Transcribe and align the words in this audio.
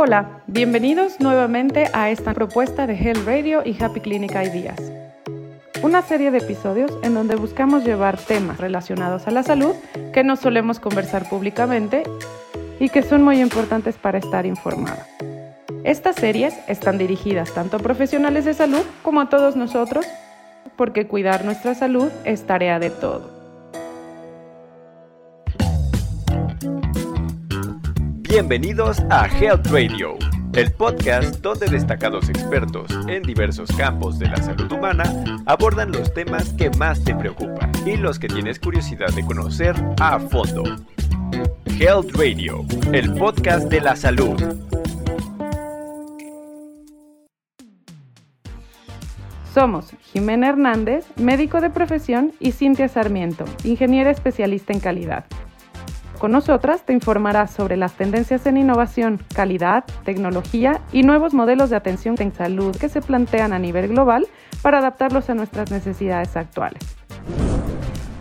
Hola, 0.00 0.42
bienvenidos 0.46 1.18
nuevamente 1.18 1.90
a 1.92 2.10
esta 2.10 2.32
propuesta 2.32 2.86
de 2.86 2.94
Health 2.94 3.26
Radio 3.26 3.62
y 3.64 3.76
Happy 3.82 3.98
Clinic 3.98 4.30
Ideas. 4.30 4.78
Una 5.82 6.02
serie 6.02 6.30
de 6.30 6.38
episodios 6.38 6.92
en 7.02 7.14
donde 7.14 7.34
buscamos 7.34 7.82
llevar 7.82 8.16
temas 8.16 8.58
relacionados 8.58 9.26
a 9.26 9.32
la 9.32 9.42
salud 9.42 9.74
que 10.14 10.22
no 10.22 10.36
solemos 10.36 10.78
conversar 10.78 11.28
públicamente 11.28 12.04
y 12.78 12.90
que 12.90 13.02
son 13.02 13.24
muy 13.24 13.40
importantes 13.40 13.96
para 13.96 14.18
estar 14.18 14.46
informados. 14.46 15.04
Estas 15.82 16.14
series 16.14 16.54
están 16.68 16.96
dirigidas 16.96 17.52
tanto 17.52 17.78
a 17.78 17.80
profesionales 17.80 18.44
de 18.44 18.54
salud 18.54 18.84
como 19.02 19.20
a 19.20 19.28
todos 19.28 19.56
nosotros, 19.56 20.06
porque 20.76 21.08
cuidar 21.08 21.44
nuestra 21.44 21.74
salud 21.74 22.12
es 22.24 22.46
tarea 22.46 22.78
de 22.78 22.90
todos. 22.90 23.37
Bienvenidos 28.40 29.00
a 29.10 29.26
Health 29.26 29.66
Radio, 29.66 30.16
el 30.52 30.70
podcast 30.70 31.40
donde 31.40 31.66
destacados 31.66 32.28
expertos 32.28 32.88
en 33.08 33.24
diversos 33.24 33.68
campos 33.76 34.16
de 34.20 34.28
la 34.28 34.36
salud 34.36 34.70
humana 34.70 35.02
abordan 35.44 35.90
los 35.90 36.14
temas 36.14 36.52
que 36.52 36.70
más 36.70 37.02
te 37.02 37.16
preocupan 37.16 37.72
y 37.84 37.96
los 37.96 38.20
que 38.20 38.28
tienes 38.28 38.60
curiosidad 38.60 39.08
de 39.08 39.26
conocer 39.26 39.74
a 40.00 40.20
fondo. 40.20 40.62
Health 41.80 42.12
Radio, 42.14 42.64
el 42.92 43.12
podcast 43.14 43.68
de 43.70 43.80
la 43.80 43.96
salud. 43.96 44.40
Somos 49.52 49.90
Jimena 50.12 50.50
Hernández, 50.50 51.06
médico 51.16 51.60
de 51.60 51.70
profesión, 51.70 52.32
y 52.38 52.52
Cintia 52.52 52.86
Sarmiento, 52.86 53.46
ingeniera 53.64 54.12
especialista 54.12 54.72
en 54.72 54.78
calidad. 54.78 55.24
Con 56.18 56.32
nosotras 56.32 56.82
te 56.82 56.92
informarás 56.92 57.52
sobre 57.52 57.76
las 57.76 57.92
tendencias 57.92 58.44
en 58.46 58.56
innovación, 58.56 59.20
calidad, 59.34 59.84
tecnología 60.04 60.80
y 60.92 61.04
nuevos 61.04 61.32
modelos 61.32 61.70
de 61.70 61.76
atención 61.76 62.16
en 62.18 62.34
salud 62.34 62.76
que 62.76 62.88
se 62.88 63.00
plantean 63.00 63.52
a 63.52 63.60
nivel 63.60 63.86
global 63.86 64.26
para 64.60 64.78
adaptarlos 64.78 65.30
a 65.30 65.34
nuestras 65.34 65.70
necesidades 65.70 66.36
actuales. 66.36 66.82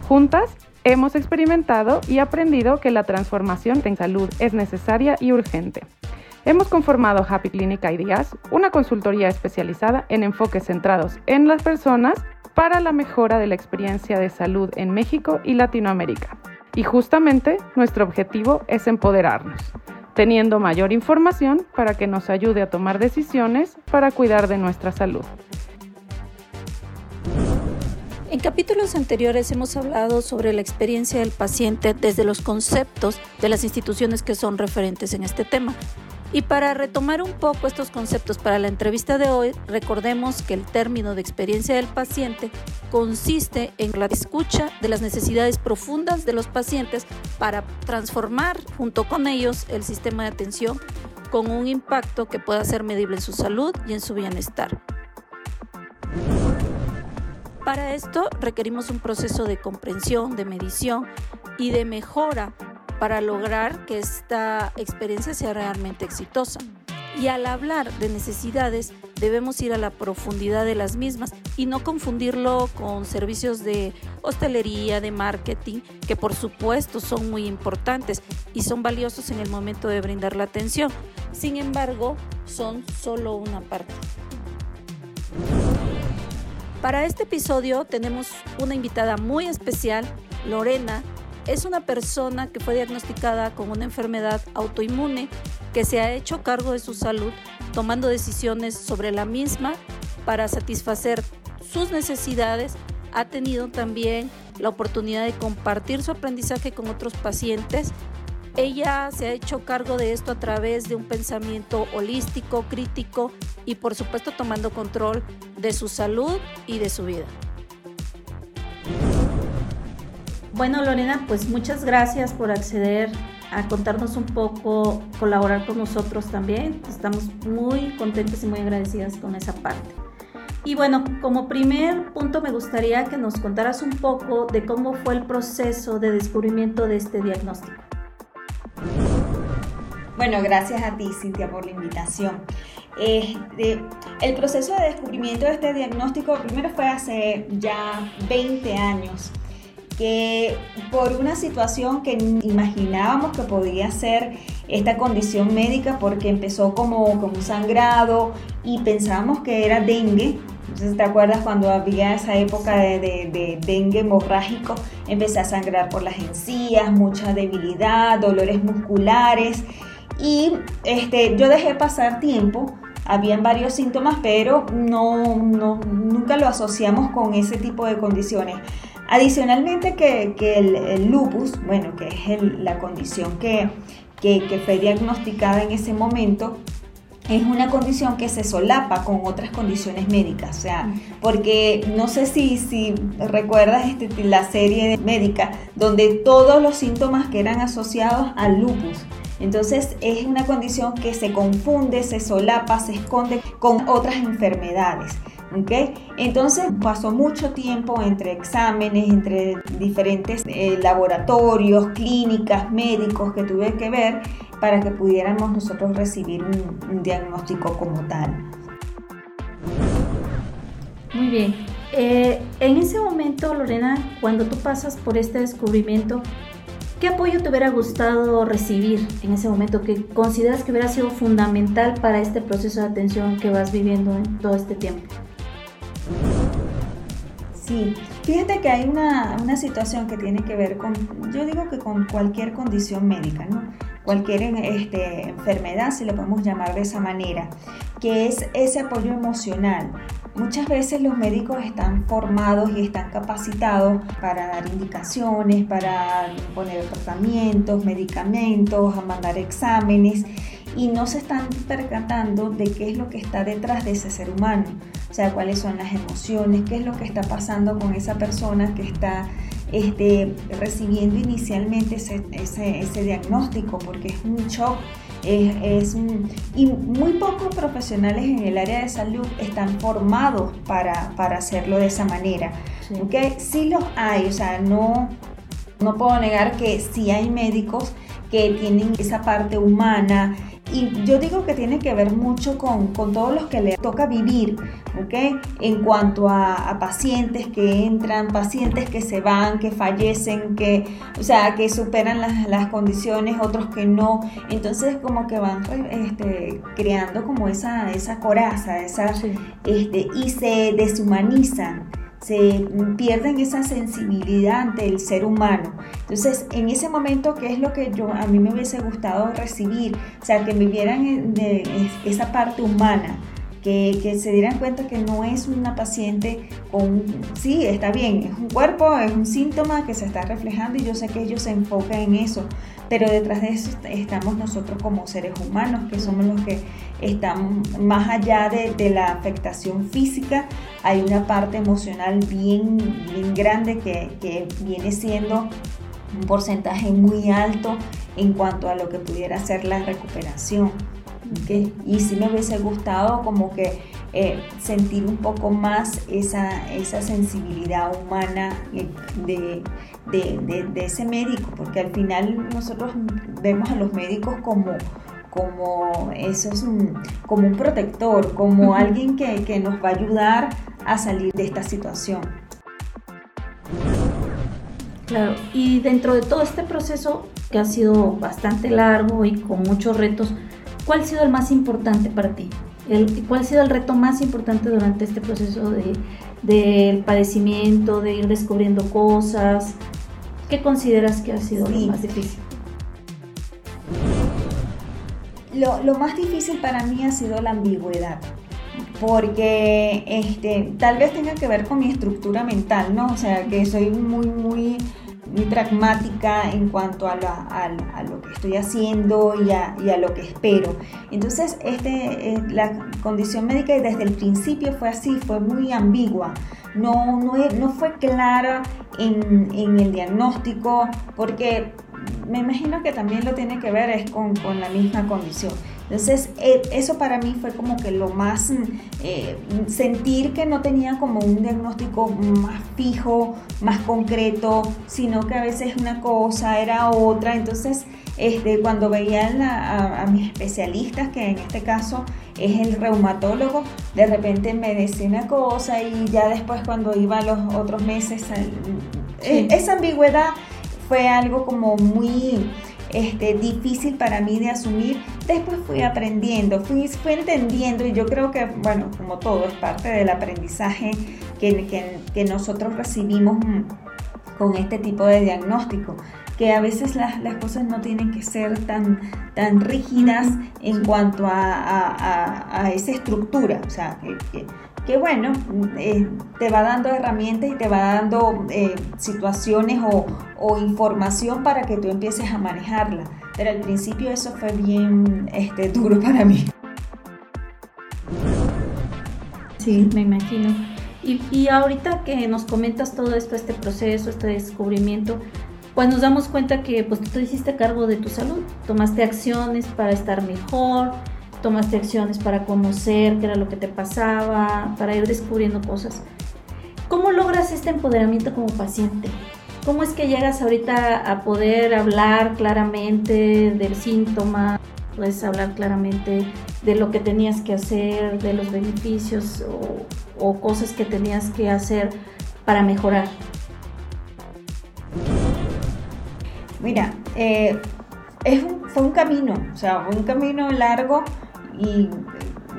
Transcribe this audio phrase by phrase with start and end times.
[0.08, 5.82] Juntas, hemos experimentado y aprendido que la transformación en salud es necesaria y urgente.
[6.46, 12.80] Hemos conformado Happy Clinic Ideas, una consultoría especializada en enfoques centrados en las personas para
[12.80, 16.38] la mejora de la experiencia de salud en México y Latinoamérica.
[16.78, 19.60] Y justamente nuestro objetivo es empoderarnos,
[20.14, 25.26] teniendo mayor información para que nos ayude a tomar decisiones para cuidar de nuestra salud.
[28.30, 33.64] En capítulos anteriores hemos hablado sobre la experiencia del paciente desde los conceptos de las
[33.64, 35.74] instituciones que son referentes en este tema.
[36.34, 40.66] Y para retomar un poco estos conceptos para la entrevista de hoy, recordemos que el
[40.66, 42.52] término de experiencia del paciente
[42.92, 47.06] consiste en la escucha de las necesidades profundas de los pacientes
[47.40, 50.80] para transformar junto con ellos el sistema de atención
[51.32, 54.82] con un impacto que pueda ser medible en su salud y en su bienestar.
[57.64, 61.06] Para esto requerimos un proceso de comprensión, de medición
[61.58, 62.54] y de mejora
[63.00, 66.60] para lograr que esta experiencia sea realmente exitosa.
[67.20, 71.84] Y al hablar de necesidades debemos ir a la profundidad de las mismas y no
[71.84, 78.22] confundirlo con servicios de hostelería, de marketing, que por supuesto son muy importantes
[78.54, 80.92] y son valiosos en el momento de brindar la atención.
[81.32, 83.94] Sin embargo, son solo una parte.
[86.82, 88.28] Para este episodio tenemos
[88.60, 90.06] una invitada muy especial,
[90.48, 91.02] Lorena,
[91.48, 95.30] es una persona que fue diagnosticada con una enfermedad autoinmune
[95.74, 97.32] que se ha hecho cargo de su salud
[97.74, 99.74] tomando decisiones sobre la misma
[100.26, 101.24] para satisfacer
[101.72, 102.74] sus necesidades.
[103.14, 107.92] Ha tenido también la oportunidad de compartir su aprendizaje con otros pacientes.
[108.58, 113.32] Ella se ha hecho cargo de esto a través de un pensamiento holístico, crítico
[113.66, 115.24] y por supuesto tomando control
[115.58, 117.26] de su salud y de su vida.
[120.58, 123.12] Bueno, Lorena, pues muchas gracias por acceder
[123.52, 126.82] a contarnos un poco, colaborar con nosotros también.
[126.90, 129.88] Estamos muy contentos y muy agradecidas con esa parte.
[130.66, 135.14] Y bueno, como primer punto me gustaría que nos contaras un poco de cómo fue
[135.14, 137.80] el proceso de descubrimiento de este diagnóstico.
[140.18, 142.42] Bueno, gracias a ti, Cintia, por la invitación.
[143.00, 143.80] Este,
[144.22, 149.32] el proceso de descubrimiento de este diagnóstico primero fue hace ya 20 años
[149.98, 150.56] que
[150.92, 152.14] por una situación que
[152.44, 154.38] imaginábamos que podía ser
[154.68, 158.34] esta condición médica porque empezó como, como un sangrado
[158.64, 160.38] y pensábamos que era dengue.
[160.68, 164.76] Entonces, ¿te acuerdas cuando había esa época de, de, dengue hemorrágico?
[165.08, 169.64] Empecé a sangrar por las encías, mucha debilidad, dolores musculares
[170.20, 170.54] y
[170.84, 172.74] este, yo dejé pasar tiempo
[173.08, 178.58] habían varios síntomas, pero no, no, nunca lo asociamos con ese tipo de condiciones.
[179.10, 183.70] Adicionalmente que, el, lupus, bueno, que es la condición que,
[184.66, 186.58] fue diagnosticada en ese momento,
[187.30, 192.26] es una condición que se solapa con otras condiciones médicas, o sea, porque no sé
[192.26, 198.62] si, si recuerdas este, la serie médica donde todos los síntomas que eran asociados al
[198.62, 199.06] lupus,
[199.40, 205.14] entonces es una condición que se confunde, se solapa, se esconde con otras enfermedades.
[206.18, 213.90] Entonces pasó mucho tiempo entre exámenes, entre diferentes eh, laboratorios, clínicas, médicos que tuve que
[213.90, 214.22] ver
[214.60, 218.36] para que pudiéramos nosotros recibir un, diagnóstico como tal.
[221.14, 221.56] Muy bien.
[221.94, 226.22] Eh, en ese momento, Lorena, cuando tú pasas por este descubrimiento,
[227.00, 231.94] ¿Qué apoyo te hubiera gustado recibir en ese momento que consideras que hubiera sido fundamental
[232.02, 235.04] para este proceso de atención que vas viviendo en todo este tiempo?
[237.66, 237.94] Sí,
[238.24, 240.94] fíjate que hay una, una, situación que tiene que ver con,
[241.34, 243.62] yo digo que con cualquier condición médica, ¿no?
[244.08, 247.50] cualquier este, enfermedad, si lo podemos llamar de esa manera,
[248.00, 249.92] que es ese apoyo emocional.
[250.34, 257.84] Muchas veces los médicos están formados y están capacitados para dar indicaciones, para poner tratamientos,
[257.84, 260.24] medicamentos, a mandar exámenes
[260.78, 264.30] y no se están percatando de qué es lo que está detrás de ese ser
[264.30, 264.66] humano,
[265.10, 268.74] o sea, cuáles son las emociones, qué es lo que está pasando con esa persona
[268.76, 269.28] que está
[269.72, 274.78] este, recibiendo inicialmente ese, ese, diagnóstico, porque es un shock
[275.24, 275.96] es,
[276.56, 281.88] y muy pocos profesionales en el área de salud están formados para, para hacerlo de
[281.88, 282.52] esa manera.
[282.88, 282.94] Sí.
[283.02, 283.36] ¿okay?
[283.40, 285.10] sí los hay, o sea, no,
[285.80, 287.94] no puedo negar que sí hay médicos
[288.30, 290.36] que tienen esa parte humana,
[290.74, 294.06] y yo digo que tiene que ver mucho con, con todos los que le toca
[294.06, 294.58] vivir,
[295.02, 295.40] ¿ok?
[295.62, 300.86] En cuanto a, pacientes que entran, pacientes que se van, que fallecen, que,
[301.20, 304.20] o sea, que superan las, las condiciones, otros que no.
[304.50, 309.14] Entonces como que van este, creando como esa, esa coraza, esa,
[309.64, 311.90] este, y se deshumanizan
[312.22, 312.66] se
[312.98, 315.74] pierden esa sensibilidad ante el ser humano.
[316.02, 319.96] Entonces, en ese momento, ¿qué es lo que yo a mí me hubiese gustado recibir?
[320.22, 321.34] O sea, que me vieran
[322.06, 323.18] esa parte humana.
[323.64, 327.04] Que, que, se dieran cuenta que no es una paciente con,
[327.34, 330.96] sí, está bien, es un cuerpo, es un síntoma que se está reflejando y yo
[330.96, 332.46] sé que ellos se enfocan en eso,
[332.88, 336.60] pero detrás de eso estamos nosotros como seres humanos, que somos los que
[337.02, 340.48] están más allá de, la afectación física,
[340.84, 345.50] hay una parte emocional bien, bien grande que, viene siendo
[346.20, 347.78] un porcentaje muy alto
[348.16, 350.72] en cuanto a lo que pudiera ser la recuperación.
[351.86, 353.82] Y si me hubiese gustado como que
[354.14, 358.58] eh, sentir un poco más esa, esa sensibilidad humana
[359.26, 359.62] de,
[360.12, 362.94] de, ese médico, porque al final nosotros
[363.42, 364.72] vemos a los médicos como,
[365.30, 370.50] como eso es un, como un protector, como alguien que, que nos va a ayudar
[370.86, 372.22] a salir de esta situación.
[375.06, 379.96] Claro, y dentro de todo este proceso que ha sido bastante largo y con muchos
[379.96, 380.34] retos,
[380.86, 382.50] ¿cuál ha sido el más importante para ti?
[382.90, 385.94] El, ¿Cuál ha sido el reto más importante durante este proceso de,
[386.42, 389.76] del padecimiento, de ir descubriendo cosas?
[390.50, 392.40] ¿Qué consideras que ha sido lo más difícil?
[395.58, 398.20] Lo, más difícil para mí ha sido la ambigüedad,
[399.00, 403.08] porque este, tal vez tenga que ver con mi estructura mental, ¿no?
[403.08, 404.78] O sea, que soy muy, muy,
[405.50, 410.76] pragmática en cuanto a, lo que estoy haciendo y a, lo que espero.
[411.12, 416.34] Entonces, este, eh, la condición médica desde el principio fue así, fue muy ambigua.
[416.76, 418.62] No, no, no fue clara
[419.00, 421.74] en, en el diagnóstico, porque
[422.28, 425.54] me imagino que también lo tiene que ver es con, con la misma condición.
[425.90, 428.52] Entonces, eh, eso para mí fue como que lo más,
[429.04, 435.44] eh, sentir que no tenía como un diagnóstico más fijo, más concreto, sino que a
[435.44, 437.36] veces una cosa era otra.
[437.36, 437.86] Entonces,
[438.18, 442.04] este, cuando veía a, mis especialistas, que en este caso
[442.38, 443.64] es el reumatólogo,
[443.96, 448.26] de repente me decía una cosa y ya después cuando iba a los otros meses,
[449.22, 450.32] eh, esa ambigüedad
[450.88, 452.50] fue algo como muy
[452.90, 455.02] este, difícil para mí de asumir.
[455.28, 460.10] Después fui aprendiendo, fui, entendiendo y yo creo que, bueno, como todo, es parte del
[460.10, 460.92] aprendizaje
[461.40, 463.38] que, que, que nosotros recibimos
[464.38, 465.98] con este tipo de diagnóstico
[466.38, 469.02] que a veces las, las, cosas no tienen que ser tan,
[469.34, 470.28] tan rígidas
[470.62, 474.00] en cuanto a, a, a, esa estructura, o sea,
[474.32, 474.46] que,
[474.88, 475.34] que bueno,
[475.78, 476.08] eh,
[476.40, 481.90] te va dando herramientas y te va dando eh, situaciones o, información para que tú
[481.90, 483.04] empieces a manejarla.
[483.36, 486.46] Pero al principio eso fue bien este, duro para mí.
[489.58, 490.56] Sí, me imagino.
[491.04, 495.20] Y, y ahorita que nos comentas todo esto, este proceso, este descubrimiento,
[495.76, 499.68] pues nos damos cuenta que pues tú te hiciste cargo de tu salud, tomaste acciones
[499.68, 500.94] para estar mejor,
[501.42, 506.04] tomaste acciones para conocer qué era lo que te pasaba, para ir descubriendo cosas.
[506.88, 509.10] ¿Cómo logras este empoderamiento como paciente?
[509.66, 514.60] ¿Cómo es que llegas ahorita a poder hablar claramente del síntoma?
[514.96, 516.26] Puedes hablar claramente
[516.62, 519.86] de lo que tenías que hacer, de los beneficios o,
[520.26, 521.90] o cosas que tenías que hacer
[522.46, 523.08] para mejorar.
[526.62, 527.62] Mira, eh,
[528.24, 531.04] es fue un camino, o sea, fue un camino largo
[531.58, 531.90] y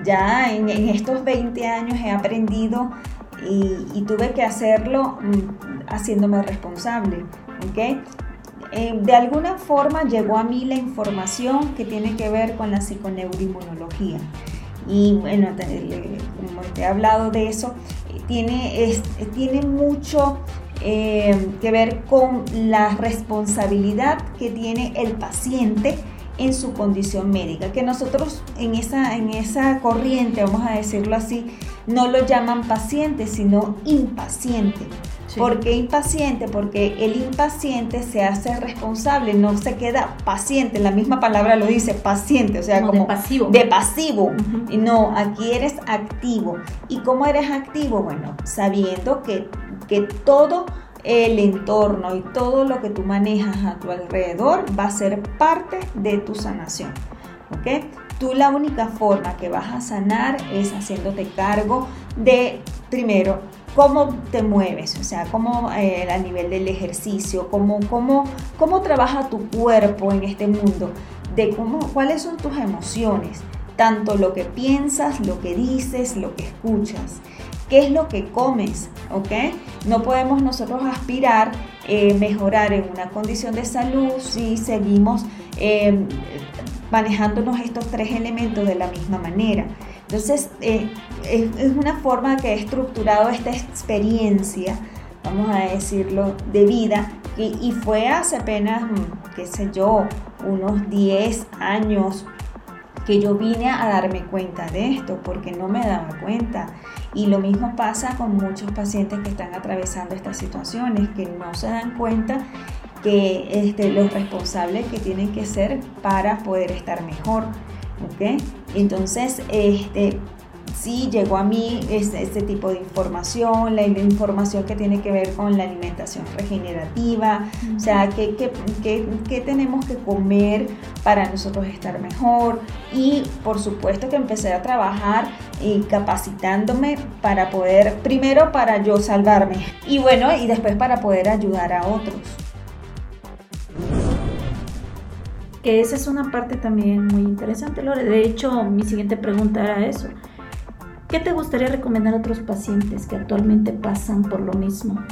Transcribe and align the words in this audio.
ya 0.04 0.52
en, 0.54 0.68
estos 0.68 1.24
20 1.24 1.66
años 1.66 1.98
he 2.04 2.10
aprendido 2.10 2.90
y, 3.48 4.02
tuve 4.02 4.32
que 4.32 4.42
hacerlo 4.42 5.18
mm, 5.20 5.88
haciéndome 5.88 6.42
responsable, 6.42 7.24
¿ok? 7.70 7.98
Eh, 8.72 8.98
de 9.00 9.14
alguna 9.14 9.56
forma 9.56 10.02
llegó 10.04 10.36
a 10.36 10.42
mí 10.42 10.64
la 10.64 10.74
información 10.74 11.74
que 11.74 11.84
tiene 11.84 12.16
que 12.16 12.28
ver 12.28 12.56
con 12.56 12.70
la 12.70 12.80
psiconeuroinmunología. 12.80 14.18
Y 14.86 15.14
bueno, 15.14 15.48
como 15.48 16.60
te 16.74 16.82
he 16.82 16.86
hablado 16.86 17.30
de 17.30 17.48
eso, 17.48 17.74
tiene, 18.26 19.00
tiene 19.34 19.62
mucho 19.62 20.38
eh, 20.80 21.48
que 21.60 21.70
ver 21.70 22.04
con 22.04 22.44
la 22.54 22.90
responsabilidad 22.90 24.18
que 24.38 24.50
tiene 24.50 24.92
el 24.96 25.12
paciente 25.12 25.98
en 26.38 26.54
su 26.54 26.72
condición 26.72 27.30
médica, 27.30 27.72
que 27.72 27.82
nosotros 27.82 28.42
en 28.58 28.74
esa, 28.74 29.16
en 29.16 29.30
esa 29.30 29.80
corriente, 29.80 30.42
vamos 30.44 30.62
a 30.66 30.72
decirlo 30.72 31.16
así, 31.16 31.46
no 31.86 32.08
lo 32.08 32.24
llaman 32.24 32.66
paciente, 32.66 33.26
sino 33.26 33.76
impaciente. 33.84 34.86
¿Por 35.36 35.60
qué 35.60 35.72
impaciente? 35.72 36.48
Porque 36.48 37.04
el 37.04 37.16
impaciente 37.16 38.02
se 38.02 38.24
hace 38.24 38.58
responsable, 38.58 39.34
no 39.34 39.56
se 39.58 39.76
queda 39.76 40.16
paciente, 40.24 40.78
la 40.80 40.90
misma 40.90 41.20
palabra 41.20 41.56
lo 41.56 41.66
dice, 41.66 41.94
paciente, 41.94 42.58
o 42.58 42.62
sea, 42.62 42.80
como, 42.80 43.02
de 43.02 43.06
pasivo. 43.06 43.48
De 43.50 43.66
pasivo. 43.66 44.32
No, 44.70 45.12
aquí 45.16 45.52
eres 45.52 45.74
activo. 45.86 46.56
¿Y 46.88 47.00
cómo 47.00 47.26
eres 47.26 47.50
activo? 47.50 48.02
Bueno, 48.02 48.36
sabiendo 48.44 49.22
que, 49.22 49.48
que 49.86 50.02
todo 50.02 50.66
el 51.04 51.38
entorno 51.38 52.14
y 52.14 52.20
todo 52.20 52.64
lo 52.64 52.80
que 52.80 52.90
tú 52.90 53.02
manejas 53.02 53.64
a 53.64 53.78
tu 53.78 53.90
alrededor 53.90 54.64
va 54.78 54.84
a 54.84 54.90
ser 54.90 55.22
parte 55.38 55.78
de 55.94 56.18
tu 56.18 56.34
sanación. 56.34 56.92
¿Ok? 57.50 57.84
Tú 58.18 58.34
la 58.34 58.50
única 58.50 58.88
forma 58.88 59.36
que 59.36 59.48
vas 59.48 59.72
a 59.72 59.80
sanar 59.80 60.36
es 60.52 60.72
haciéndote 60.72 61.26
cargo 61.36 61.86
de, 62.16 62.60
primero, 62.90 63.40
cómo 63.74 64.08
te 64.32 64.42
mueves, 64.42 64.98
o 64.98 65.04
sea, 65.04 65.26
cómo 65.30 65.70
eh, 65.72 66.10
a 66.10 66.18
nivel 66.18 66.50
del 66.50 66.66
ejercicio, 66.66 67.48
cómo, 67.48 67.78
cómo, 67.88 68.24
cómo 68.58 68.80
trabaja 68.80 69.28
tu 69.28 69.48
cuerpo 69.50 70.10
en 70.10 70.24
este 70.24 70.48
mundo, 70.48 70.90
de 71.36 71.54
cómo, 71.54 71.78
cuáles 71.92 72.22
son 72.22 72.36
tus 72.38 72.56
emociones, 72.56 73.40
tanto 73.76 74.16
lo 74.16 74.34
que 74.34 74.44
piensas, 74.44 75.24
lo 75.24 75.40
que 75.40 75.54
dices, 75.54 76.16
lo 76.16 76.34
que 76.34 76.46
escuchas, 76.46 77.20
qué 77.68 77.80
es 77.86 77.90
lo 77.90 78.08
que 78.08 78.30
comes, 78.30 78.88
¿ok? 79.10 79.54
No 79.86 80.02
podemos 80.02 80.42
nosotros 80.42 80.82
aspirar 80.84 81.52
eh, 81.86 82.14
mejorar 82.14 82.74
en 82.74 82.84
una 82.90 83.08
condición 83.08 83.54
de 83.54 83.64
salud 83.64 84.12
si 84.18 84.58
seguimos 84.58 85.24
eh, 85.56 86.06
manejándonos 86.90 87.60
estos 87.60 87.86
tres 87.86 88.12
elementos 88.12 88.66
de 88.66 88.74
la 88.74 88.88
misma 88.88 89.18
manera. 89.18 89.66
Entonces, 90.02 90.50
eh, 90.60 90.90
es, 91.24 91.72
una 91.76 91.96
forma 92.00 92.36
que 92.36 92.52
he 92.52 92.54
estructurado 92.54 93.28
esta 93.30 93.50
experiencia, 93.50 94.78
vamos 95.24 95.48
a 95.48 95.60
decirlo, 95.60 96.34
de 96.52 96.64
vida, 96.66 97.10
y, 97.36 97.72
fue 97.72 98.08
hace 98.08 98.36
apenas, 98.36 98.82
mm, 98.82 99.34
qué 99.36 99.46
sé 99.46 99.70
yo, 99.72 100.06
unos 100.44 100.90
10 100.90 101.46
años 101.60 102.26
que 103.06 103.20
yo 103.20 103.34
vine 103.34 103.70
a 103.70 103.86
darme 103.86 104.24
cuenta 104.24 104.66
de 104.66 104.96
esto, 104.96 105.20
porque 105.22 105.52
no 105.52 105.68
me 105.68 105.80
daba 105.80 106.18
cuenta. 106.20 106.66
Y 107.14 107.26
lo 107.26 107.38
mismo 107.38 107.74
pasa 107.74 108.16
con 108.16 108.36
muchos 108.36 108.70
pacientes 108.72 109.20
que 109.20 109.30
están 109.30 109.54
atravesando 109.54 110.14
estas 110.14 110.36
situaciones, 110.36 111.08
que 111.10 111.26
no 111.26 111.54
se 111.54 111.68
dan 111.68 111.96
cuenta 111.96 112.44
que 113.02 113.48
este, 113.50 113.90
los 113.90 114.12
responsables 114.12 114.86
que 114.86 114.98
tienen 114.98 115.32
que 115.32 115.46
ser 115.46 115.80
para 116.02 116.38
poder 116.38 116.72
estar 116.72 117.02
mejor. 117.02 117.44
Entonces, 118.74 119.42
este, 119.50 120.18
sí 120.74 121.08
llegó 121.10 121.36
a 121.36 121.44
mí 121.44 121.80
este, 121.90 122.22
este 122.22 122.42
tipo 122.42 122.70
de 122.70 122.78
información, 122.78 123.76
la, 123.76 123.86
información 123.86 124.64
que 124.64 124.76
tiene 124.76 125.00
que 125.00 125.10
ver 125.10 125.32
con 125.34 125.56
la 125.56 125.64
alimentación 125.64 126.24
regenerativa, 126.36 127.48
o 127.76 127.80
sea, 127.80 128.08
qué, 128.08 128.34
qué, 128.82 129.40
tenemos 129.40 129.86
que 129.86 129.96
comer 129.96 130.68
para 131.02 131.28
nosotros 131.30 131.66
estar 131.66 131.98
mejor 132.00 132.60
y 132.92 133.22
por 133.44 133.58
supuesto 133.58 134.08
que 134.08 134.16
empecé 134.16 134.52
a 134.52 134.62
trabajar 134.62 135.28
y 135.62 135.80
capacitándome 135.80 136.98
para 137.20 137.50
poder, 137.50 137.94
primero 138.02 138.52
para 138.52 138.82
yo 138.82 138.98
salvarme 138.98 139.64
y 139.86 139.98
bueno, 139.98 140.36
y 140.36 140.46
después 140.46 140.76
para 140.76 141.00
poder 141.00 141.28
ayudar 141.28 141.72
a 141.72 141.86
otros 141.86 142.16
que 145.62 145.80
esa 145.80 145.96
es 145.96 146.06
una 146.06 146.30
parte 146.30 146.56
también 146.56 147.06
muy 147.06 147.22
interesante, 147.22 147.82
Lore. 147.82 148.04
De 148.04 148.22
hecho, 148.22 148.64
mi 148.64 148.84
siguiente 148.84 149.16
pregunta 149.16 149.62
era 149.62 149.86
eso. 149.86 150.08
¿Qué 151.08 151.20
te 151.20 151.32
gustaría 151.32 151.68
recomendar 151.68 152.12
a 152.12 152.18
otros 152.18 152.40
pacientes 152.40 153.06
que 153.06 153.16
actualmente 153.16 153.72
pasan 153.72 154.22
por 154.22 154.40
lo 154.40 154.52
mismo? 154.52 155.02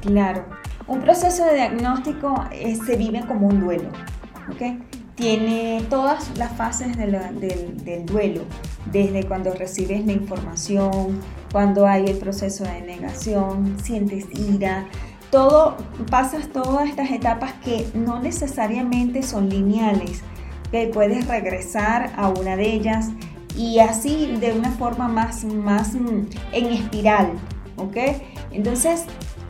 Claro, 0.00 0.46
un 0.86 1.00
proceso 1.02 1.44
de 1.44 1.56
diagnóstico 1.56 2.42
eh, 2.50 2.76
se 2.76 2.96
vive 2.96 3.22
como 3.28 3.48
un 3.48 3.60
duelo, 3.60 3.90
¿ok? 4.50 4.82
Tiene 5.16 5.84
todas 5.90 6.36
las 6.38 6.50
fases 6.52 6.96
del, 6.96 7.12
del 7.84 8.06
duelo, 8.06 8.44
desde 8.90 9.24
cuando 9.24 9.52
recibes 9.52 10.06
la 10.06 10.12
información, 10.12 11.20
cuando 11.52 11.86
hay 11.86 12.06
el 12.06 12.16
proceso 12.16 12.64
de 12.64 12.80
negación, 12.80 13.76
sientes 13.82 14.28
ira, 14.32 14.86
todo, 15.30 15.76
pasas 16.10 16.48
todas 16.48 16.88
estas 16.88 17.10
etapas 17.10 17.52
que 17.62 17.86
no 17.94 18.18
necesariamente 18.18 19.22
son 19.22 19.50
lineales, 19.50 20.22
que 20.70 20.86
puedes 20.88 21.26
regresar 21.26 22.12
a 22.16 22.28
una 22.28 22.56
de 22.56 22.72
ellas 22.72 23.10
y 23.56 23.80
así 23.80 24.36
de 24.40 24.52
una 24.52 24.70
forma 24.70 25.08
más, 25.08 25.44
más 25.44 25.94
mm, 25.94 26.26
en 26.52 26.66
espiral, 26.66 27.32
¿ok? 27.76 27.96
Entonces, 28.52 29.04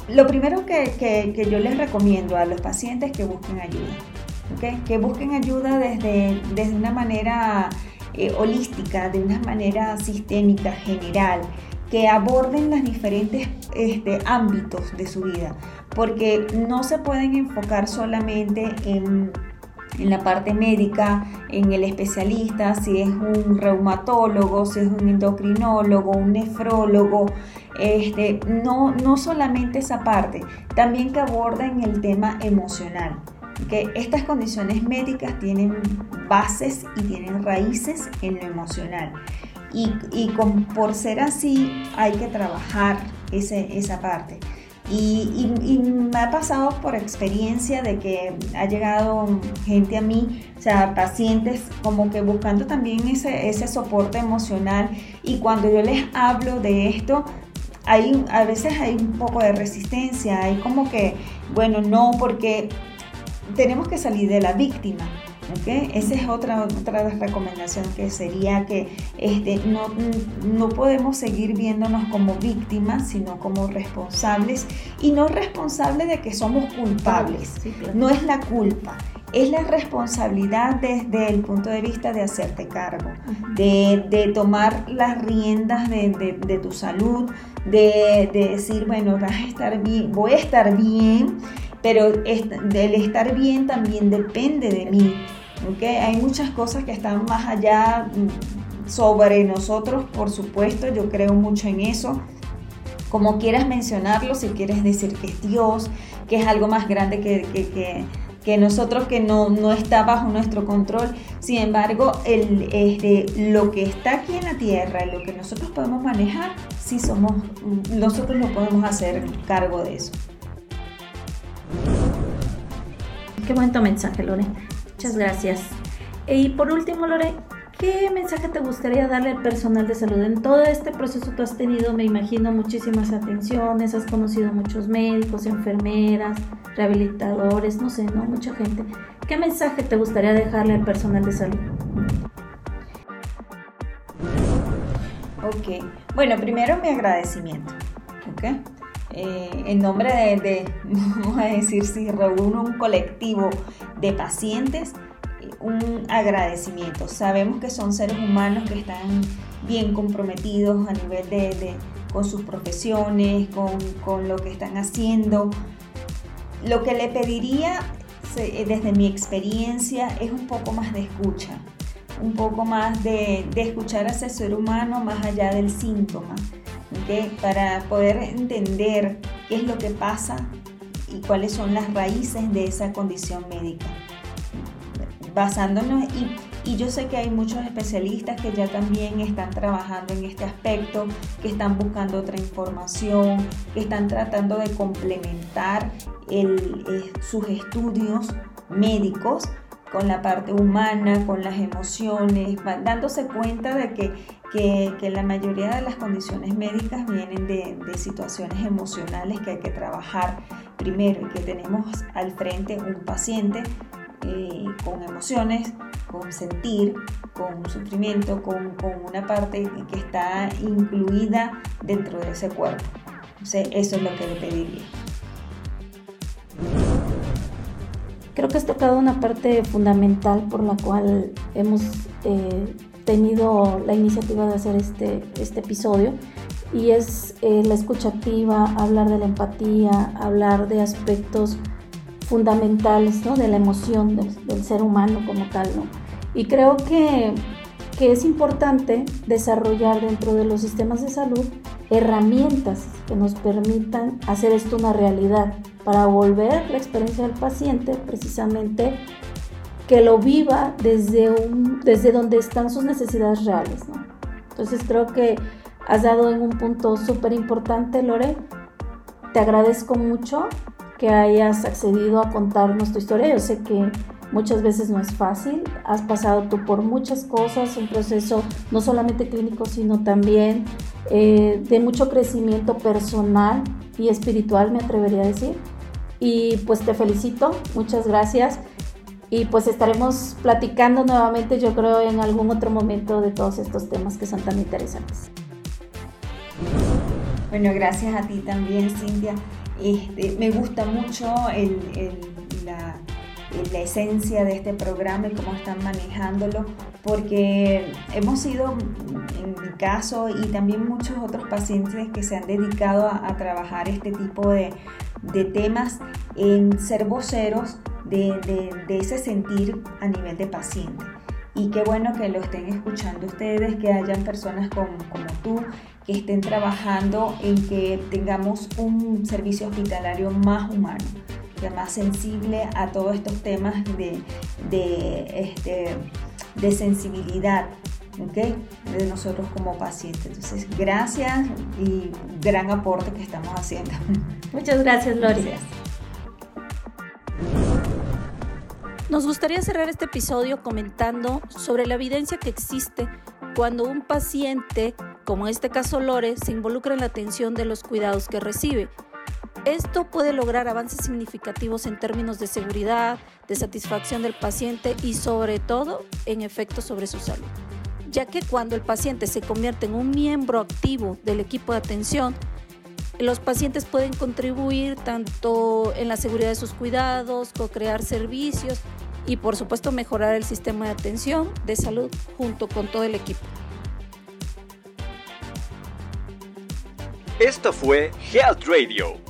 lo 0.08 0.26
primero 0.26 0.64
que, 0.66 1.46
yo 1.50 1.58
les 1.58 1.76
recomiendo 1.76 2.36
a 2.36 2.44
los 2.44 2.60
pacientes 2.60 3.10
es 3.10 3.16
que 3.16 3.24
busquen 3.24 3.60
ayuda, 3.60 3.94
¿ok? 4.56 4.84
Que 4.84 4.98
busquen 4.98 5.32
ayuda 5.32 5.78
desde, 5.78 6.40
desde 6.54 6.74
una 6.74 6.90
manera 6.90 7.70
eh, 8.14 8.32
holística, 8.36 9.08
de 9.08 9.20
una 9.20 9.38
manera 9.40 9.96
sistémica, 9.98 10.72
general, 10.72 11.40
que 11.90 12.08
aborden 12.08 12.70
los 12.70 12.82
diferentes 12.84 13.48
este, 13.74 14.18
ámbitos 14.24 14.96
de 14.96 15.06
su 15.06 15.22
vida, 15.22 15.56
porque 15.94 16.46
no 16.54 16.82
se 16.82 16.98
pueden 16.98 17.34
enfocar 17.36 17.88
solamente 17.88 18.74
en, 18.84 19.32
la 19.98 20.20
parte 20.20 20.54
médica, 20.54 21.26
en 21.50 21.72
el 21.72 21.84
especialista, 21.84 22.74
si 22.74 23.00
es 23.00 23.08
un 23.08 23.58
reumatólogo, 23.58 24.64
si 24.66 24.80
es 24.80 24.86
un 24.86 25.08
endocrinólogo, 25.08 26.12
un 26.12 26.32
nefrólogo, 26.32 27.26
este, 27.78 28.40
no, 28.48 28.92
no 28.92 29.16
solamente 29.16 29.78
esa 29.78 30.04
parte, 30.04 30.42
también 30.74 31.12
que 31.12 31.20
aborden 31.20 31.82
el 31.82 32.00
tema 32.00 32.38
emocional 32.42 33.20
que 33.68 33.90
estas 33.94 34.24
condiciones 34.24 34.82
médicas 34.82 35.38
tienen 35.38 35.76
bases 36.28 36.84
y 36.96 37.02
tienen 37.02 37.42
raíces 37.42 38.08
en 38.22 38.36
lo 38.36 38.42
emocional. 38.42 39.12
Y, 39.72 40.28
con, 40.30 40.64
por 40.64 40.94
ser 40.94 41.20
así 41.20 41.84
hay 41.96 42.12
que 42.12 42.26
trabajar 42.26 42.98
esa 43.30 44.00
parte. 44.00 44.40
Y, 44.90 45.46
me 46.10 46.18
ha 46.18 46.30
pasado 46.30 46.70
por 46.82 46.96
experiencia 46.96 47.82
de 47.82 47.98
que 47.98 48.32
ha 48.56 48.66
llegado 48.66 49.40
gente 49.64 49.96
a 49.96 50.00
mí, 50.00 50.42
o 50.58 50.60
sea, 50.60 50.94
pacientes 50.94 51.62
como 51.82 52.10
que 52.10 52.20
buscando 52.20 52.66
también 52.66 53.06
ese, 53.06 53.48
ese 53.48 53.68
soporte 53.68 54.18
emocional 54.18 54.90
y 55.22 55.38
cuando 55.38 55.70
yo 55.70 55.82
les 55.82 56.06
hablo 56.12 56.58
de 56.58 56.88
esto, 56.88 57.24
hay, 57.86 58.24
a 58.30 58.44
veces 58.44 58.80
hay 58.80 58.96
un 58.96 59.12
poco 59.12 59.40
de 59.40 59.52
resistencia, 59.52 60.42
hay 60.42 60.56
como 60.56 60.90
que, 60.90 61.14
bueno, 61.54 61.80
no, 61.80 62.10
porque 62.18 62.68
tenemos 63.54 63.88
que 63.88 63.98
salir 63.98 64.28
de 64.28 64.40
la 64.40 64.52
víctima. 64.52 65.08
Esa 65.66 66.14
es 66.14 66.28
otra, 66.28 66.64
otra 66.64 67.08
recomendación 67.08 67.84
que 67.94 68.10
sería 68.10 68.66
que 68.66 68.88
este, 69.18 69.56
no, 69.66 69.88
no 70.44 70.68
podemos 70.68 71.16
seguir 71.16 71.56
viéndonos 71.56 72.08
como 72.10 72.34
víctimas, 72.36 73.08
sino 73.08 73.38
como 73.38 73.66
responsables 73.66 74.66
y 75.00 75.12
no 75.12 75.28
responsables 75.28 76.08
de 76.08 76.20
que 76.20 76.34
somos 76.34 76.72
culpables. 76.74 77.54
No 77.94 78.10
es 78.10 78.22
la 78.22 78.40
culpa, 78.40 78.96
es 79.32 79.50
la 79.50 79.62
responsabilidad 79.62 80.76
desde 80.76 81.28
el 81.28 81.40
punto 81.40 81.70
de 81.70 81.80
vista 81.80 82.12
de 82.12 82.22
hacerte 82.22 82.66
cargo, 82.66 83.10
de, 83.54 84.30
tomar 84.34 84.88
las 84.88 85.22
riendas 85.22 85.88
de, 85.88 86.60
tu 86.62 86.72
salud, 86.72 87.30
de, 87.64 88.28
decir, 88.32 88.86
bueno, 88.86 89.18
vas 89.18 89.32
a 89.32 89.46
estar 89.46 89.82
bien, 89.82 90.12
voy 90.12 90.32
a 90.32 90.36
estar 90.36 90.76
bien, 90.76 91.38
pero 91.82 92.06
el 92.24 92.94
estar 92.94 93.34
bien 93.34 93.66
también 93.66 94.10
depende 94.10 94.68
de 94.68 94.86
mí. 94.86 95.14
Hay 95.82 96.16
muchas 96.16 96.50
cosas 96.50 96.84
que 96.84 96.92
están 96.92 97.24
más 97.26 97.46
allá 97.46 98.08
mm, 98.14 98.88
sobre 98.88 99.44
nosotros, 99.44 100.04
por 100.12 100.30
supuesto, 100.30 100.92
yo 100.92 101.08
creo 101.10 101.34
mucho 101.34 101.68
en 101.68 101.80
eso. 101.80 102.20
como 103.08 103.38
quieras 103.38 103.66
mencionarlo, 103.66 104.36
si 104.36 104.48
quieres 104.50 104.84
decir 104.84 105.14
que 105.14 105.26
es 105.26 105.42
Dios, 105.42 105.90
que 106.28 106.36
es 106.36 106.46
algo 106.46 106.68
más 106.68 106.86
grande 106.88 107.20
que, 107.20 107.42
que, 107.52 108.04
que, 108.44 108.56
nosotros, 108.56 109.08
que 109.08 109.18
no, 109.18 109.48
no, 109.48 109.72
está 109.72 110.04
bajo 110.04 110.28
nuestro 110.28 110.64
control. 110.64 111.08
Sin 111.40 111.58
embargo, 111.58 112.12
el, 112.24 112.68
este, 112.72 113.26
lo 113.50 113.72
que 113.72 113.82
está 113.82 114.14
aquí 114.14 114.36
en 114.36 114.44
la 114.44 114.54
tierra, 114.54 115.06
lo 115.06 115.24
que 115.24 115.32
nosotros 115.32 115.72
podemos 115.72 116.04
manejar, 116.04 116.52
sí 116.80 117.00
somos, 117.00 117.32
nosotros 117.92 118.38
lo 118.38 118.52
podemos 118.54 118.84
hacer 118.84 119.24
cargo 119.46 119.82
de 119.82 119.96
eso. 119.96 120.12
Qué 123.44 123.54
bonito 123.54 123.82
mensaje, 123.82 124.22
Lore. 124.22 124.44
Muchas 125.00 125.16
gracias. 125.16 125.62
Y 126.26 126.50
por 126.50 126.70
último, 126.70 127.06
Lore, 127.06 127.32
¿Qué 127.78 128.10
mensaje 128.12 128.50
te 128.50 128.58
gustaría 128.58 129.08
darle 129.08 129.30
al 129.30 129.40
personal 129.40 129.88
de 129.88 129.94
salud? 129.94 130.20
En 130.20 130.42
todo 130.42 130.60
este 130.60 130.90
proceso 130.90 131.32
tú 131.34 131.42
has 131.42 131.56
tenido, 131.56 131.94
me 131.94 132.04
imagino, 132.04 132.52
muchísimas 132.52 133.10
atenciones, 133.10 133.94
has 133.94 134.04
conocido 134.04 134.52
muchos 134.52 134.86
médicos, 134.86 135.46
enfermeras, 135.46 136.38
rehabilitadores, 136.76 137.80
no 137.80 137.88
sé, 137.88 138.04
¿no? 138.04 138.24
Mucha 138.24 138.54
gente. 138.54 138.84
¿Qué 139.26 139.38
mensaje 139.38 139.82
te 139.82 139.96
gustaría 139.96 140.34
dejarle 140.34 140.74
al 140.74 140.84
personal 140.84 141.24
de 141.24 141.32
salud? 141.32 141.58
Ok, 145.42 145.82
bueno, 146.14 146.36
primero 146.36 146.76
mi 146.82 146.90
agradecimiento, 146.90 147.72
¿ok? 148.30 148.79
Eh, 149.12 149.64
en 149.66 149.78
nombre 149.80 150.12
de, 150.12 150.36
de, 150.36 150.64
vamos 150.84 151.38
a 151.38 151.46
decir, 151.46 151.84
si 151.84 152.10
reúno 152.10 152.62
un 152.62 152.78
colectivo 152.78 153.50
de 154.00 154.12
pacientes, 154.12 154.92
un 155.60 156.06
agradecimiento. 156.08 157.08
Sabemos 157.08 157.60
que 157.60 157.70
son 157.70 157.92
seres 157.92 158.18
humanos 158.18 158.68
que 158.68 158.80
están 158.80 159.20
bien 159.66 159.92
comprometidos 159.92 160.88
a 160.88 160.92
nivel 160.92 161.28
de, 161.28 161.74
con 162.12 162.24
sus 162.24 162.42
profesiones, 162.42 163.48
con, 164.04 164.28
lo 164.28 164.36
que 164.36 164.50
están 164.50 164.76
haciendo. 164.76 165.50
Lo 166.66 166.82
que 166.82 166.94
le 166.94 167.08
pediría 167.08 167.80
desde 168.34 168.92
mi 168.92 169.06
experiencia 169.06 170.08
es 170.20 170.30
un 170.30 170.46
poco 170.46 170.72
más 170.72 170.92
de 170.92 171.02
escucha, 171.02 171.58
un 172.22 172.34
poco 172.34 172.64
más 172.64 173.02
de, 173.02 173.46
escuchar 173.56 174.06
a 174.06 174.10
ese 174.10 174.28
ser 174.28 174.54
humano 174.54 175.02
más 175.02 175.24
allá 175.24 175.50
del 175.50 175.70
síntoma, 175.70 176.34
para 177.40 177.80
poder 177.88 178.16
entender 178.18 179.18
qué 179.48 179.56
es 179.56 179.64
lo 179.64 179.78
que 179.78 179.90
pasa 179.90 180.36
y 181.08 181.20
cuáles 181.20 181.52
son 181.52 181.74
las 181.74 181.92
raíces 181.92 182.52
de 182.52 182.64
esa 182.64 182.92
condición 182.92 183.44
médica. 183.48 183.86
Basándonos 185.34 186.04
y, 186.14 186.76
yo 186.76 186.88
sé 186.88 187.08
que 187.08 187.16
hay 187.16 187.30
muchos 187.30 187.58
especialistas 187.64 188.40
que 188.40 188.52
ya 188.52 188.68
también 188.68 189.20
están 189.20 189.50
trabajando 189.50 190.14
en 190.14 190.24
este 190.24 190.44
aspecto, 190.44 191.06
que 191.42 191.48
están 191.48 191.76
buscando 191.76 192.18
otra 192.18 192.36
información, 192.38 193.44
que 193.74 193.80
están 193.80 194.06
tratando 194.06 194.56
de 194.56 194.70
complementar 194.70 195.90
eh, 196.30 197.12
sus 197.20 197.48
estudios 197.48 198.28
médicos 198.68 199.48
con 199.90 200.08
la 200.08 200.22
parte 200.22 200.52
humana, 200.52 201.26
con 201.26 201.42
las 201.42 201.58
emociones, 201.58 202.56
dándose 202.84 203.26
cuenta 203.26 203.74
de 203.74 203.92
que, 203.92 205.10
la 205.10 205.22
mayoría 205.22 205.70
de 205.76 205.82
las 205.82 205.96
condiciones 205.96 206.54
médicas 206.56 207.06
vienen 207.06 207.46
de, 207.46 207.76
de, 207.84 207.98
situaciones 207.98 208.64
emocionales 208.64 209.40
que 209.40 209.52
hay 209.52 209.58
que 209.58 209.70
trabajar 209.70 210.38
primero 210.76 211.26
y 211.26 211.28
que 211.30 211.40
tenemos 211.40 211.86
al 212.14 212.32
frente 212.32 212.78
un 212.78 213.04
paciente 213.04 213.62
eh, 214.26 214.66
con 214.84 215.02
emociones, 215.02 215.72
con 216.06 216.30
sentir, 216.30 216.94
con 217.32 217.68
sufrimiento, 217.70 218.42
con, 218.42 218.76
una 219.08 219.26
parte 219.26 219.68
que 219.90 219.98
está 219.98 220.50
incluida 220.60 221.62
dentro 221.82 222.18
de 222.18 222.32
ese 222.32 222.48
cuerpo. 222.50 222.84
eso 223.42 223.96
es 223.96 224.02
lo 224.02 224.14
que 224.16 224.26
le 224.26 224.36
pediría. 224.36 224.82
Creo 228.40 228.48
que 228.48 228.56
has 228.56 228.64
tocado 228.64 228.98
una 228.98 229.20
parte 229.20 229.62
fundamental 229.64 230.48
por 230.48 230.62
la 230.62 230.74
cual 230.82 231.30
hemos 231.54 231.82
eh, 232.24 232.74
tenido 233.04 233.82
la 233.84 233.92
iniciativa 233.92 234.46
de 234.46 234.54
hacer 234.54 234.76
este, 234.76 235.22
este 235.38 235.60
episodio 235.60 236.14
y 236.72 236.92
es 236.92 237.34
eh, 237.42 237.62
la 237.66 237.74
escucha 237.74 238.08
activa, 238.08 238.64
hablar 238.78 239.10
de 239.10 239.18
la 239.18 239.26
empatía, 239.26 240.14
hablar 240.18 240.68
de 240.68 240.80
aspectos 240.80 241.58
fundamentales 242.28 243.26
¿no? 243.26 243.36
de 243.36 243.46
la 243.46 243.56
emoción 243.56 244.16
del, 244.16 244.64
ser 244.64 244.80
humano 244.80 245.20
como 245.26 245.44
tal. 245.50 245.68
¿no? 245.76 245.82
Y 246.32 246.46
creo 246.46 246.78
que, 246.78 247.34
que 247.98 248.10
es 248.10 248.24
importante 248.24 249.04
desarrollar 249.26 250.00
dentro 250.00 250.32
de 250.32 250.46
los 250.46 250.62
sistemas 250.62 251.02
de 251.02 251.10
salud 251.10 251.44
herramientas 251.90 252.86
que 253.06 253.16
nos 253.16 253.34
permitan 253.34 254.18
hacer 254.26 254.52
esto 254.52 254.76
una 254.76 254.92
realidad 254.92 255.54
para 255.84 256.06
volver 256.06 256.70
la 256.70 256.76
experiencia 256.76 257.26
del 257.26 257.36
paciente 257.36 257.94
precisamente 258.06 258.98
que 259.88 260.00
lo 260.00 260.18
viva 260.18 260.74
desde, 260.82 261.30
un, 261.30 261.80
desde 261.80 262.12
donde 262.12 262.36
están 262.36 262.70
sus 262.70 262.84
necesidades 262.84 263.44
reales. 263.44 263.88
¿no? 263.88 264.04
Entonces 264.50 264.82
creo 264.86 265.06
que 265.06 265.36
has 265.88 266.04
dado 266.04 266.30
en 266.30 266.42
un 266.42 266.50
punto 266.50 266.96
súper 266.96 267.32
importante, 267.32 268.02
Lore. 268.02 268.36
Te 269.32 269.40
agradezco 269.40 269.96
mucho 269.96 270.46
que 270.96 271.08
hayas 271.08 271.64
accedido 271.64 272.20
a 272.20 272.30
contarnos 272.30 272.92
tu 272.92 272.98
historia. 272.98 273.32
Yo 273.32 273.40
sé 273.40 273.62
que 273.62 273.90
muchas 274.30 274.62
veces 274.62 274.90
no 274.90 275.00
es 275.00 275.12
fácil, 275.12 275.64
has 275.84 276.02
pasado 276.02 276.44
tú 276.44 276.64
por 276.64 276.82
muchas 276.82 277.24
cosas, 277.24 277.76
un 277.76 277.88
proceso 277.88 278.44
no 278.70 278.80
solamente 278.80 279.28
clínico, 279.28 279.66
sino 279.66 280.04
también 280.04 280.64
eh, 281.10 281.62
de 281.68 281.80
mucho 281.80 282.08
crecimiento 282.08 282.76
personal 282.76 283.62
y 283.98 284.08
espiritual, 284.08 284.70
me 284.70 284.78
atrevería 284.78 285.22
a 285.22 285.26
decir. 285.26 285.56
Y 286.18 286.58
pues 286.66 286.80
te 286.80 286.94
felicito, 286.94 287.52
muchas 287.74 288.06
gracias. 288.06 288.60
Y 289.30 289.44
pues 289.44 289.68
estaremos 289.68 290.36
platicando 290.42 291.04
nuevamente, 291.04 291.60
yo 291.60 291.74
creo, 291.74 292.00
en 292.00 292.20
algún 292.20 292.50
otro 292.50 292.68
momento 292.68 293.20
de 293.20 293.30
todos 293.30 293.58
estos 293.58 293.88
temas 293.88 294.18
que 294.18 294.26
son 294.26 294.40
tan 294.40 294.58
interesantes. 294.58 295.30
Bueno, 297.48 297.72
gracias 297.74 298.14
a 298.14 298.26
ti 298.26 298.40
también, 298.40 298.90
Cintia. 298.90 299.34
Este, 299.82 300.36
me 300.38 300.50
gusta 300.50 300.84
mucho 300.84 301.26
la, 301.48 302.10
esencia 303.72 304.44
de 304.44 304.56
este 304.56 304.74
programa 304.74 305.28
y 305.28 305.34
cómo 305.34 305.54
están 305.54 305.82
manejándolo, 305.82 306.66
porque 307.02 307.92
hemos 308.14 308.40
sido, 308.40 308.76
en 309.42 309.50
mi 309.62 309.76
caso, 309.78 310.28
y 310.28 310.46
también 310.48 310.88
muchos 310.88 311.16
otros 311.18 311.48
pacientes 311.48 312.08
que 312.12 312.22
se 312.22 312.36
han 312.36 312.46
dedicado 312.46 313.08
a, 313.08 313.36
trabajar 313.36 313.88
este 313.88 314.12
tipo 314.12 314.50
de, 314.50 314.72
temas, 315.52 315.98
en 316.36 316.78
ser 316.78 317.04
voceros 317.04 317.78
de, 318.04 318.70
ese 318.88 319.18
sentir 319.18 319.82
a 320.00 320.08
nivel 320.08 320.36
de 320.36 320.46
paciente. 320.46 321.04
Y 321.54 321.70
qué 321.70 321.82
bueno 321.82 322.12
que 322.14 322.28
lo 322.28 322.40
estén 322.40 322.68
escuchando 322.68 323.26
ustedes, 323.26 323.76
que 323.76 323.92
hayan 323.92 324.22
personas 324.22 324.70
como, 324.70 324.96
como 325.10 325.26
tú 325.42 325.60
que 326.06 326.12
estén 326.12 326.40
trabajando 326.40 327.36
en 327.42 327.68
que 327.68 328.00
tengamos 328.10 328.68
un 328.78 329.26
servicio 329.26 329.68
hospitalario 329.68 330.30
más 330.30 330.70
humano, 330.70 331.04
más 331.68 331.92
sensible 331.92 332.68
a 332.74 332.90
todos 332.92 333.16
estos 333.16 333.42
temas 333.42 333.84
de, 333.98 334.22
de, 334.70 335.26
este, 335.34 335.96
de 336.54 336.72
sensibilidad 336.72 337.66
¿okay? 338.26 338.56
de 338.96 339.06
nosotros 339.06 339.46
como 339.54 339.76
pacientes. 339.76 340.26
Entonces, 340.26 340.66
gracias 340.78 341.48
y 341.78 342.10
gran 342.40 342.70
aporte 342.70 343.12
que 343.12 343.22
estamos 343.22 343.52
haciendo. 343.54 343.90
Muchas 344.52 344.82
gracias, 344.82 345.16
Lori. 345.16 345.50
Nos 349.10 349.26
gustaría 349.26 349.60
cerrar 349.60 349.88
este 349.88 350.04
episodio 350.04 350.62
comentando 350.62 351.42
sobre 351.48 351.84
la 351.84 351.94
evidencia 351.94 352.38
que 352.38 352.48
existe 352.48 353.08
cuando 353.56 353.84
un 353.84 354.02
paciente, 354.02 354.94
como 355.24 355.46
en 355.46 355.50
este 355.50 355.68
caso 355.68 355.98
Lore, 355.98 356.36
se 356.36 356.52
involucra 356.52 356.94
en 356.94 357.00
la 357.00 357.06
atención 357.06 357.54
de 357.54 357.64
los 357.64 357.82
cuidados 357.82 358.28
que 358.28 358.38
recibe. 358.38 358.88
Esto 359.66 360.04
puede 360.04 360.32
lograr 360.32 360.68
avances 360.68 361.04
significativos 361.04 361.84
en 361.84 361.98
términos 361.98 362.38
de 362.38 362.46
seguridad, 362.46 363.18
de 363.46 363.56
satisfacción 363.56 364.22
del 364.22 364.32
paciente 364.32 364.96
y 365.02 365.12
sobre 365.12 365.58
todo 365.58 366.06
en 366.24 366.40
efectos 366.40 366.84
sobre 366.84 367.06
su 367.06 367.20
salud, 367.20 367.44
ya 368.10 368.24
que 368.24 368.40
cuando 368.40 368.74
el 368.74 368.80
paciente 368.80 369.26
se 369.26 369.42
convierte 369.42 369.84
en 369.84 369.94
un 369.94 370.10
miembro 370.10 370.60
activo 370.60 371.18
del 371.24 371.40
equipo 371.40 371.72
de 371.72 371.78
atención, 371.78 372.34
los 373.18 373.38
pacientes 373.38 373.84
pueden 373.84 374.14
contribuir 374.14 374.96
tanto 374.96 375.92
en 375.94 376.08
la 376.08 376.16
seguridad 376.16 376.48
de 376.48 376.54
sus 376.54 376.72
cuidados, 376.72 377.50
co-crear 377.54 378.02
servicios 378.02 378.80
y 379.26 379.36
por 379.36 379.56
supuesto 379.56 379.92
mejorar 379.92 380.36
el 380.36 380.44
sistema 380.44 380.86
de 380.86 380.92
atención 380.92 381.52
de 381.66 381.76
salud 381.76 382.10
junto 382.38 382.66
con 382.66 382.86
todo 382.86 383.04
el 383.04 383.14
equipo. 383.14 383.40
Esto 387.38 387.74
fue 387.74 388.10
Health 388.32 388.64
Radio. 388.64 389.29